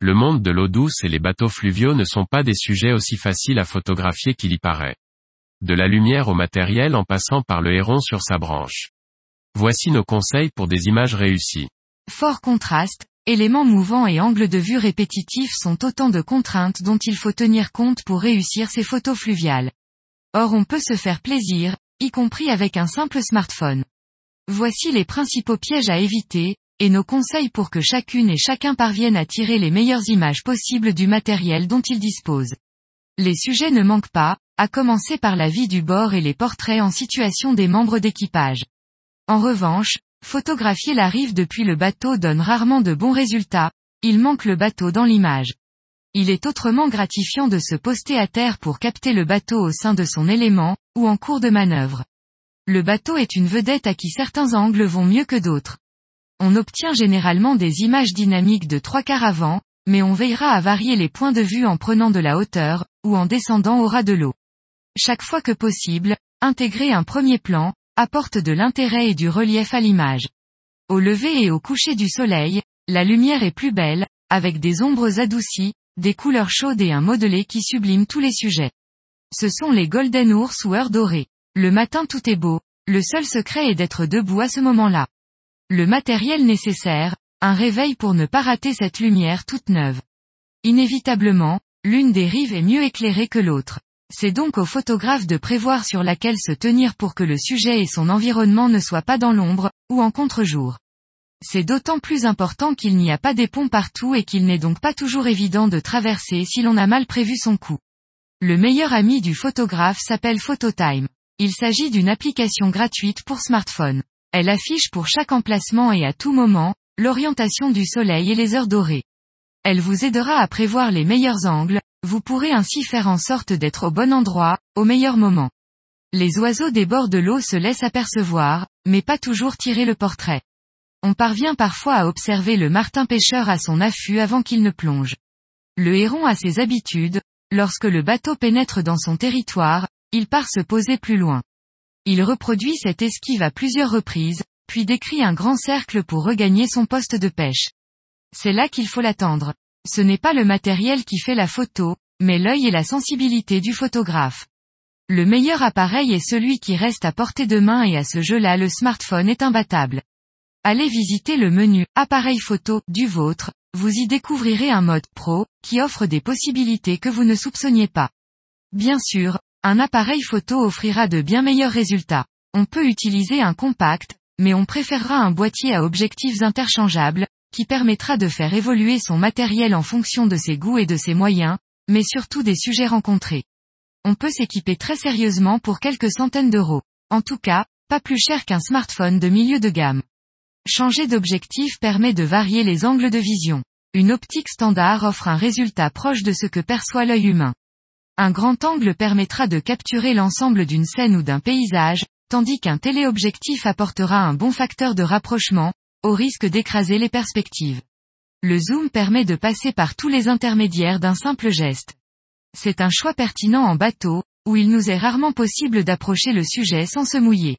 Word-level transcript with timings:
Le 0.00 0.12
monde 0.12 0.42
de 0.42 0.50
l'eau 0.50 0.68
douce 0.68 1.04
et 1.04 1.08
les 1.08 1.18
bateaux 1.18 1.48
fluviaux 1.48 1.94
ne 1.94 2.04
sont 2.04 2.26
pas 2.26 2.42
des 2.42 2.54
sujets 2.54 2.92
aussi 2.92 3.16
faciles 3.16 3.58
à 3.58 3.64
photographier 3.64 4.34
qu'il 4.34 4.52
y 4.52 4.58
paraît. 4.58 4.96
De 5.62 5.72
la 5.72 5.88
lumière 5.88 6.28
au 6.28 6.34
matériel 6.34 6.94
en 6.94 7.02
passant 7.02 7.40
par 7.40 7.62
le 7.62 7.74
héron 7.74 7.98
sur 8.00 8.20
sa 8.20 8.36
branche. 8.36 8.90
Voici 9.54 9.90
nos 9.90 10.04
conseils 10.04 10.50
pour 10.54 10.68
des 10.68 10.84
images 10.84 11.14
réussies. 11.14 11.68
Fort 12.10 12.42
contraste, 12.42 13.06
éléments 13.24 13.64
mouvants 13.64 14.06
et 14.06 14.20
angles 14.20 14.48
de 14.48 14.58
vue 14.58 14.76
répétitifs 14.76 15.54
sont 15.54 15.82
autant 15.82 16.10
de 16.10 16.20
contraintes 16.20 16.82
dont 16.82 16.98
il 16.98 17.16
faut 17.16 17.32
tenir 17.32 17.72
compte 17.72 18.04
pour 18.04 18.20
réussir 18.20 18.68
ces 18.68 18.82
photos 18.82 19.18
fluviales. 19.18 19.72
Or 20.34 20.52
on 20.52 20.64
peut 20.64 20.78
se 20.78 20.96
faire 20.96 21.22
plaisir, 21.22 21.74
y 22.00 22.10
compris 22.10 22.50
avec 22.50 22.76
un 22.76 22.86
simple 22.86 23.22
smartphone. 23.22 23.82
Voici 24.46 24.92
les 24.92 25.06
principaux 25.06 25.56
pièges 25.56 25.88
à 25.88 25.98
éviter, 25.98 26.56
et 26.78 26.90
nos 26.90 27.04
conseils 27.04 27.48
pour 27.48 27.70
que 27.70 27.80
chacune 27.80 28.28
et 28.28 28.36
chacun 28.36 28.74
parvienne 28.74 29.16
à 29.16 29.24
tirer 29.24 29.58
les 29.58 29.70
meilleures 29.70 30.08
images 30.08 30.42
possibles 30.44 30.92
du 30.92 31.06
matériel 31.06 31.66
dont 31.66 31.80
il 31.80 31.98
dispose. 31.98 32.54
Les 33.18 33.34
sujets 33.34 33.70
ne 33.70 33.82
manquent 33.82 34.10
pas, 34.10 34.36
à 34.58 34.68
commencer 34.68 35.16
par 35.16 35.36
la 35.36 35.48
vie 35.48 35.68
du 35.68 35.82
bord 35.82 36.12
et 36.12 36.20
les 36.20 36.34
portraits 36.34 36.82
en 36.82 36.90
situation 36.90 37.54
des 37.54 37.68
membres 37.68 37.98
d'équipage. 37.98 38.64
En 39.26 39.40
revanche, 39.40 39.98
photographier 40.22 40.94
la 40.94 41.08
rive 41.08 41.32
depuis 41.32 41.64
le 41.64 41.76
bateau 41.76 42.18
donne 42.18 42.40
rarement 42.40 42.82
de 42.82 42.94
bons 42.94 43.12
résultats, 43.12 43.70
il 44.02 44.18
manque 44.18 44.44
le 44.44 44.56
bateau 44.56 44.92
dans 44.92 45.04
l'image. 45.04 45.54
Il 46.12 46.30
est 46.30 46.46
autrement 46.46 46.88
gratifiant 46.88 47.48
de 47.48 47.58
se 47.58 47.74
poster 47.74 48.18
à 48.18 48.26
terre 48.26 48.58
pour 48.58 48.78
capter 48.78 49.12
le 49.12 49.24
bateau 49.24 49.60
au 49.60 49.72
sein 49.72 49.94
de 49.94 50.04
son 50.04 50.28
élément, 50.28 50.76
ou 50.96 51.08
en 51.08 51.16
cours 51.16 51.40
de 51.40 51.50
manœuvre. 51.50 52.04
Le 52.66 52.82
bateau 52.82 53.16
est 53.16 53.36
une 53.36 53.46
vedette 53.46 53.86
à 53.86 53.94
qui 53.94 54.10
certains 54.10 54.54
angles 54.54 54.84
vont 54.84 55.04
mieux 55.04 55.24
que 55.24 55.36
d'autres. 55.36 55.78
On 56.38 56.54
obtient 56.54 56.92
généralement 56.92 57.56
des 57.56 57.80
images 57.80 58.12
dynamiques 58.12 58.68
de 58.68 58.78
trois 58.78 59.02
quarts 59.02 59.24
avant, 59.24 59.60
mais 59.86 60.02
on 60.02 60.12
veillera 60.12 60.50
à 60.50 60.60
varier 60.60 60.96
les 60.96 61.08
points 61.08 61.32
de 61.32 61.40
vue 61.40 61.64
en 61.64 61.76
prenant 61.76 62.10
de 62.10 62.20
la 62.20 62.36
hauteur, 62.36 62.84
ou 63.04 63.16
en 63.16 63.26
descendant 63.26 63.80
au 63.80 63.86
ras 63.86 64.02
de 64.02 64.12
l'eau. 64.12 64.34
Chaque 64.98 65.22
fois 65.22 65.40
que 65.40 65.52
possible, 65.52 66.16
intégrer 66.42 66.92
un 66.92 67.04
premier 67.04 67.38
plan, 67.38 67.72
apporte 67.96 68.36
de 68.36 68.52
l'intérêt 68.52 69.08
et 69.08 69.14
du 69.14 69.28
relief 69.28 69.72
à 69.72 69.80
l'image. 69.80 70.28
Au 70.88 70.98
lever 70.98 71.42
et 71.42 71.50
au 71.50 71.60
coucher 71.60 71.94
du 71.94 72.08
soleil, 72.08 72.62
la 72.88 73.04
lumière 73.04 73.42
est 73.42 73.54
plus 73.54 73.72
belle, 73.72 74.06
avec 74.28 74.60
des 74.60 74.82
ombres 74.82 75.18
adoucies, 75.20 75.72
des 75.96 76.14
couleurs 76.14 76.50
chaudes 76.50 76.80
et 76.80 76.92
un 76.92 77.00
modelé 77.00 77.44
qui 77.44 77.62
sublime 77.62 78.06
tous 78.06 78.20
les 78.20 78.32
sujets. 78.32 78.70
Ce 79.34 79.48
sont 79.48 79.70
les 79.70 79.88
golden 79.88 80.32
ours 80.32 80.64
ou 80.64 80.74
heures 80.74 80.90
dorées. 80.90 81.26
Le 81.54 81.70
matin 81.70 82.04
tout 82.04 82.28
est 82.28 82.36
beau, 82.36 82.60
le 82.86 83.00
seul 83.02 83.24
secret 83.24 83.70
est 83.70 83.74
d'être 83.74 84.04
debout 84.04 84.40
à 84.40 84.48
ce 84.48 84.60
moment-là. 84.60 85.06
Le 85.68 85.84
matériel 85.84 86.46
nécessaire, 86.46 87.16
un 87.40 87.52
réveil 87.52 87.96
pour 87.96 88.14
ne 88.14 88.26
pas 88.26 88.40
rater 88.40 88.72
cette 88.72 89.00
lumière 89.00 89.44
toute 89.44 89.68
neuve. 89.68 90.00
Inévitablement, 90.62 91.58
l'une 91.84 92.12
des 92.12 92.28
rives 92.28 92.52
est 92.52 92.62
mieux 92.62 92.84
éclairée 92.84 93.26
que 93.26 93.40
l'autre. 93.40 93.80
C'est 94.14 94.30
donc 94.30 94.58
au 94.58 94.64
photographe 94.64 95.26
de 95.26 95.36
prévoir 95.36 95.84
sur 95.84 96.04
laquelle 96.04 96.38
se 96.38 96.52
tenir 96.52 96.94
pour 96.94 97.16
que 97.16 97.24
le 97.24 97.36
sujet 97.36 97.80
et 97.80 97.88
son 97.88 98.10
environnement 98.10 98.68
ne 98.68 98.78
soient 98.78 99.02
pas 99.02 99.18
dans 99.18 99.32
l'ombre, 99.32 99.72
ou 99.90 100.00
en 100.00 100.12
contre-jour. 100.12 100.78
C'est 101.44 101.64
d'autant 101.64 101.98
plus 101.98 102.26
important 102.26 102.74
qu'il 102.74 102.96
n'y 102.96 103.10
a 103.10 103.18
pas 103.18 103.34
des 103.34 103.48
ponts 103.48 103.68
partout 103.68 104.14
et 104.14 104.22
qu'il 104.22 104.46
n'est 104.46 104.60
donc 104.60 104.78
pas 104.78 104.94
toujours 104.94 105.26
évident 105.26 105.66
de 105.66 105.80
traverser 105.80 106.44
si 106.44 106.62
l'on 106.62 106.76
a 106.76 106.86
mal 106.86 107.06
prévu 107.06 107.36
son 107.36 107.56
coup. 107.56 107.78
Le 108.40 108.56
meilleur 108.56 108.92
ami 108.92 109.20
du 109.20 109.34
photographe 109.34 109.98
s'appelle 109.98 110.38
Phototime. 110.38 111.08
Il 111.40 111.50
s'agit 111.50 111.90
d'une 111.90 112.08
application 112.08 112.70
gratuite 112.70 113.24
pour 113.24 113.40
smartphone. 113.40 114.04
Elle 114.38 114.50
affiche 114.50 114.90
pour 114.90 115.08
chaque 115.08 115.32
emplacement 115.32 115.92
et 115.92 116.04
à 116.04 116.12
tout 116.12 116.30
moment, 116.30 116.74
l'orientation 116.98 117.70
du 117.70 117.86
soleil 117.86 118.30
et 118.30 118.34
les 118.34 118.54
heures 118.54 118.66
dorées. 118.66 119.04
Elle 119.62 119.80
vous 119.80 120.04
aidera 120.04 120.34
à 120.34 120.46
prévoir 120.46 120.90
les 120.90 121.06
meilleurs 121.06 121.46
angles, 121.46 121.80
vous 122.02 122.20
pourrez 122.20 122.52
ainsi 122.52 122.82
faire 122.82 123.08
en 123.08 123.16
sorte 123.16 123.54
d'être 123.54 123.86
au 123.86 123.90
bon 123.90 124.12
endroit, 124.12 124.58
au 124.74 124.84
meilleur 124.84 125.16
moment. 125.16 125.48
Les 126.12 126.36
oiseaux 126.38 126.70
des 126.70 126.84
bords 126.84 127.08
de 127.08 127.16
l'eau 127.16 127.40
se 127.40 127.56
laissent 127.56 127.82
apercevoir, 127.82 128.66
mais 128.86 129.00
pas 129.00 129.16
toujours 129.16 129.56
tirer 129.56 129.86
le 129.86 129.94
portrait. 129.94 130.42
On 131.02 131.14
parvient 131.14 131.54
parfois 131.54 131.94
à 131.94 132.06
observer 132.06 132.58
le 132.58 132.68
martin 132.68 133.06
pêcheur 133.06 133.48
à 133.48 133.58
son 133.58 133.80
affût 133.80 134.18
avant 134.18 134.42
qu'il 134.42 134.62
ne 134.62 134.70
plonge. 134.70 135.14
Le 135.78 135.96
héron 135.96 136.26
a 136.26 136.34
ses 136.34 136.60
habitudes, 136.60 137.22
lorsque 137.50 137.84
le 137.84 138.02
bateau 138.02 138.36
pénètre 138.36 138.82
dans 138.82 138.98
son 138.98 139.16
territoire, 139.16 139.88
il 140.12 140.26
part 140.26 140.46
se 140.46 140.60
poser 140.60 140.98
plus 140.98 141.16
loin. 141.16 141.40
Il 142.06 142.22
reproduit 142.22 142.76
cette 142.76 143.02
esquive 143.02 143.42
à 143.42 143.50
plusieurs 143.50 143.90
reprises, 143.90 144.44
puis 144.68 144.84
décrit 144.84 145.22
un 145.24 145.34
grand 145.34 145.56
cercle 145.56 146.04
pour 146.04 146.24
regagner 146.24 146.68
son 146.68 146.86
poste 146.86 147.16
de 147.16 147.28
pêche. 147.28 147.68
C'est 148.32 148.52
là 148.52 148.68
qu'il 148.68 148.86
faut 148.86 149.00
l'attendre. 149.00 149.54
Ce 149.88 150.00
n'est 150.00 150.18
pas 150.18 150.32
le 150.32 150.44
matériel 150.44 151.04
qui 151.04 151.18
fait 151.18 151.34
la 151.34 151.48
photo, 151.48 151.96
mais 152.20 152.38
l'œil 152.38 152.66
et 152.66 152.70
la 152.70 152.84
sensibilité 152.84 153.60
du 153.60 153.72
photographe. 153.72 154.46
Le 155.08 155.26
meilleur 155.26 155.62
appareil 155.62 156.12
est 156.12 156.24
celui 156.24 156.58
qui 156.60 156.76
reste 156.76 157.04
à 157.04 157.12
portée 157.12 157.46
de 157.46 157.58
main 157.58 157.82
et 157.82 157.96
à 157.96 158.04
ce 158.04 158.22
jeu-là 158.22 158.56
le 158.56 158.68
smartphone 158.68 159.28
est 159.28 159.42
imbattable. 159.42 160.02
Allez 160.62 160.88
visiter 160.88 161.36
le 161.36 161.50
menu 161.50 161.86
Appareil 161.94 162.38
photo 162.38 162.82
du 162.88 163.06
vôtre, 163.06 163.52
vous 163.76 163.90
y 163.90 164.06
découvrirez 164.06 164.70
un 164.70 164.80
mode 164.80 165.06
pro, 165.14 165.46
qui 165.62 165.80
offre 165.80 166.06
des 166.06 166.20
possibilités 166.20 166.98
que 166.98 167.08
vous 167.08 167.24
ne 167.24 167.34
soupçonniez 167.34 167.88
pas. 167.88 168.10
Bien 168.72 168.98
sûr, 168.98 169.38
un 169.66 169.80
appareil 169.80 170.22
photo 170.22 170.64
offrira 170.64 171.08
de 171.08 171.22
bien 171.22 171.42
meilleurs 171.42 171.72
résultats. 171.72 172.24
On 172.54 172.66
peut 172.66 172.86
utiliser 172.86 173.42
un 173.42 173.52
compact, 173.52 174.16
mais 174.38 174.54
on 174.54 174.64
préférera 174.64 175.16
un 175.16 175.32
boîtier 175.32 175.74
à 175.74 175.82
objectifs 175.82 176.40
interchangeables, 176.40 177.26
qui 177.52 177.64
permettra 177.64 178.16
de 178.16 178.28
faire 178.28 178.54
évoluer 178.54 179.00
son 179.00 179.18
matériel 179.18 179.74
en 179.74 179.82
fonction 179.82 180.28
de 180.28 180.36
ses 180.36 180.56
goûts 180.56 180.78
et 180.78 180.86
de 180.86 180.96
ses 180.96 181.14
moyens, 181.14 181.58
mais 181.88 182.04
surtout 182.04 182.44
des 182.44 182.54
sujets 182.54 182.86
rencontrés. 182.86 183.42
On 184.04 184.14
peut 184.14 184.30
s'équiper 184.30 184.76
très 184.76 184.94
sérieusement 184.94 185.58
pour 185.58 185.80
quelques 185.80 186.12
centaines 186.12 186.50
d'euros. 186.50 186.82
En 187.10 187.20
tout 187.20 187.38
cas, 187.38 187.64
pas 187.88 187.98
plus 187.98 188.18
cher 188.18 188.44
qu'un 188.44 188.60
smartphone 188.60 189.18
de 189.18 189.28
milieu 189.28 189.58
de 189.58 189.68
gamme. 189.68 190.02
Changer 190.68 191.08
d'objectif 191.08 191.80
permet 191.80 192.14
de 192.14 192.22
varier 192.22 192.62
les 192.62 192.84
angles 192.84 193.10
de 193.10 193.18
vision. 193.18 193.64
Une 193.94 194.12
optique 194.12 194.48
standard 194.48 195.02
offre 195.02 195.26
un 195.26 195.36
résultat 195.36 195.90
proche 195.90 196.22
de 196.22 196.32
ce 196.32 196.46
que 196.46 196.60
perçoit 196.60 197.04
l'œil 197.04 197.26
humain. 197.26 197.52
Un 198.18 198.30
grand 198.30 198.64
angle 198.64 198.94
permettra 198.94 199.46
de 199.46 199.58
capturer 199.58 200.14
l'ensemble 200.14 200.64
d'une 200.64 200.86
scène 200.86 201.16
ou 201.16 201.22
d'un 201.22 201.38
paysage, 201.38 202.06
tandis 202.30 202.58
qu'un 202.60 202.78
téléobjectif 202.78 203.66
apportera 203.66 204.20
un 204.20 204.32
bon 204.32 204.52
facteur 204.52 204.94
de 204.94 205.02
rapprochement, 205.02 205.74
au 206.02 206.14
risque 206.14 206.46
d'écraser 206.46 206.98
les 206.98 207.10
perspectives. 207.10 207.82
Le 208.42 208.58
zoom 208.58 208.88
permet 208.88 209.26
de 209.26 209.36
passer 209.36 209.72
par 209.72 209.94
tous 209.94 210.08
les 210.08 210.28
intermédiaires 210.28 210.98
d'un 210.98 211.14
simple 211.14 211.50
geste. 211.50 211.94
C'est 212.56 212.80
un 212.80 212.88
choix 212.90 213.12
pertinent 213.12 213.64
en 213.64 213.76
bateau, 213.76 214.22
où 214.46 214.56
il 214.56 214.70
nous 214.70 214.88
est 214.88 214.96
rarement 214.96 215.32
possible 215.32 215.84
d'approcher 215.84 216.32
le 216.32 216.42
sujet 216.42 216.86
sans 216.86 217.04
se 217.04 217.18
mouiller. 217.18 217.58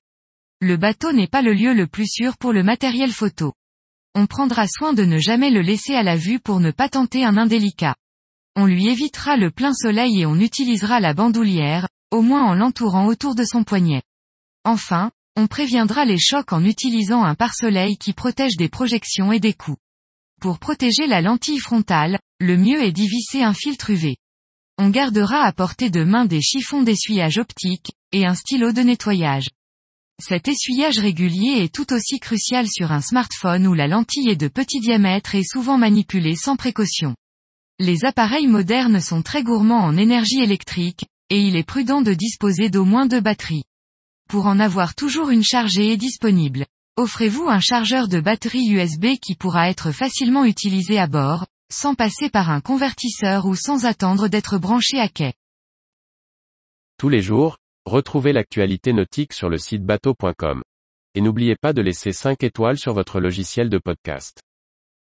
Le 0.59 0.75
bateau 0.75 1.11
n'est 1.11 1.27
pas 1.27 1.43
le 1.43 1.53
lieu 1.53 1.75
le 1.75 1.85
plus 1.85 2.07
sûr 2.07 2.35
pour 2.35 2.51
le 2.51 2.63
matériel 2.63 3.11
photo. 3.11 3.53
On 4.15 4.25
prendra 4.25 4.65
soin 4.67 4.93
de 4.93 5.05
ne 5.05 5.19
jamais 5.19 5.51
le 5.51 5.61
laisser 5.61 5.93
à 5.93 6.01
la 6.01 6.15
vue 6.15 6.39
pour 6.39 6.59
ne 6.59 6.71
pas 6.71 6.89
tenter 6.89 7.23
un 7.23 7.37
indélicat. 7.37 7.95
On 8.59 8.65
lui 8.65 8.87
évitera 8.87 9.37
le 9.37 9.51
plein 9.51 9.71
soleil 9.71 10.21
et 10.21 10.25
on 10.25 10.39
utilisera 10.39 10.99
la 10.99 11.13
bandoulière, 11.13 11.87
au 12.09 12.23
moins 12.23 12.43
en 12.43 12.55
l'entourant 12.55 13.05
autour 13.05 13.35
de 13.35 13.43
son 13.43 13.63
poignet. 13.63 14.01
Enfin, 14.63 15.11
on 15.35 15.45
préviendra 15.45 16.05
les 16.05 16.17
chocs 16.17 16.51
en 16.51 16.65
utilisant 16.65 17.23
un 17.23 17.35
pare-soleil 17.35 17.97
qui 17.97 18.13
protège 18.13 18.57
des 18.57 18.67
projections 18.67 19.31
et 19.31 19.39
des 19.39 19.53
coups. 19.53 19.77
Pour 20.41 20.57
protéger 20.57 21.05
la 21.05 21.21
lentille 21.21 21.59
frontale, 21.59 22.17
le 22.39 22.57
mieux 22.57 22.81
est 22.81 22.91
d'y 22.91 23.07
visser 23.07 23.43
un 23.43 23.53
filtre 23.53 23.91
UV. 23.91 24.17
On 24.79 24.89
gardera 24.89 25.43
à 25.43 25.51
portée 25.51 25.91
de 25.91 26.03
main 26.03 26.25
des 26.25 26.41
chiffons 26.41 26.81
d'essuyage 26.81 27.37
optique, 27.37 27.91
et 28.11 28.25
un 28.25 28.33
stylo 28.33 28.71
de 28.71 28.81
nettoyage. 28.81 29.49
Cet 30.19 30.47
essuyage 30.47 30.97
régulier 30.97 31.61
est 31.61 31.71
tout 31.71 31.93
aussi 31.93 32.19
crucial 32.19 32.67
sur 32.67 32.91
un 32.91 33.01
smartphone 33.01 33.67
où 33.67 33.75
la 33.75 33.85
lentille 33.85 34.29
est 34.29 34.35
de 34.35 34.47
petit 34.47 34.79
diamètre 34.79 35.35
et 35.35 35.43
souvent 35.43 35.77
manipulée 35.77 36.35
sans 36.35 36.55
précaution. 36.55 37.15
Les 37.79 38.05
appareils 38.05 38.47
modernes 38.47 38.99
sont 38.99 39.21
très 39.21 39.43
gourmands 39.43 39.83
en 39.83 39.97
énergie 39.97 40.41
électrique, 40.41 41.05
et 41.29 41.39
il 41.39 41.55
est 41.55 41.63
prudent 41.63 42.01
de 42.01 42.15
disposer 42.15 42.71
d'au 42.71 42.85
moins 42.85 43.05
deux 43.05 43.21
batteries. 43.21 43.65
Pour 44.27 44.47
en 44.47 44.59
avoir 44.59 44.95
toujours 44.95 45.29
une 45.29 45.43
chargée 45.43 45.91
et 45.91 45.97
disponible. 45.97 46.65
Offrez-vous 46.95 47.47
un 47.47 47.59
chargeur 47.59 48.07
de 48.07 48.19
batterie 48.19 48.67
USB 48.67 49.19
qui 49.21 49.35
pourra 49.35 49.69
être 49.69 49.91
facilement 49.91 50.43
utilisé 50.43 50.97
à 50.97 51.05
bord, 51.05 51.45
sans 51.71 51.93
passer 51.93 52.31
par 52.31 52.49
un 52.49 52.61
convertisseur 52.61 53.45
ou 53.45 53.55
sans 53.55 53.85
attendre 53.85 54.27
d'être 54.27 54.57
branché 54.57 54.99
à 54.99 55.07
quai. 55.07 55.33
Tous 56.97 57.09
les 57.09 57.21
jours, 57.21 57.59
retrouvez 57.85 58.33
l'actualité 58.33 58.91
nautique 58.91 59.33
sur 59.33 59.49
le 59.49 59.59
site 59.59 59.85
bateau.com. 59.85 60.63
Et 61.13 61.21
n'oubliez 61.21 61.55
pas 61.55 61.73
de 61.73 61.83
laisser 61.83 62.11
5 62.11 62.41
étoiles 62.43 62.79
sur 62.79 62.95
votre 62.95 63.19
logiciel 63.19 63.69
de 63.69 63.77
podcast. 63.77 64.41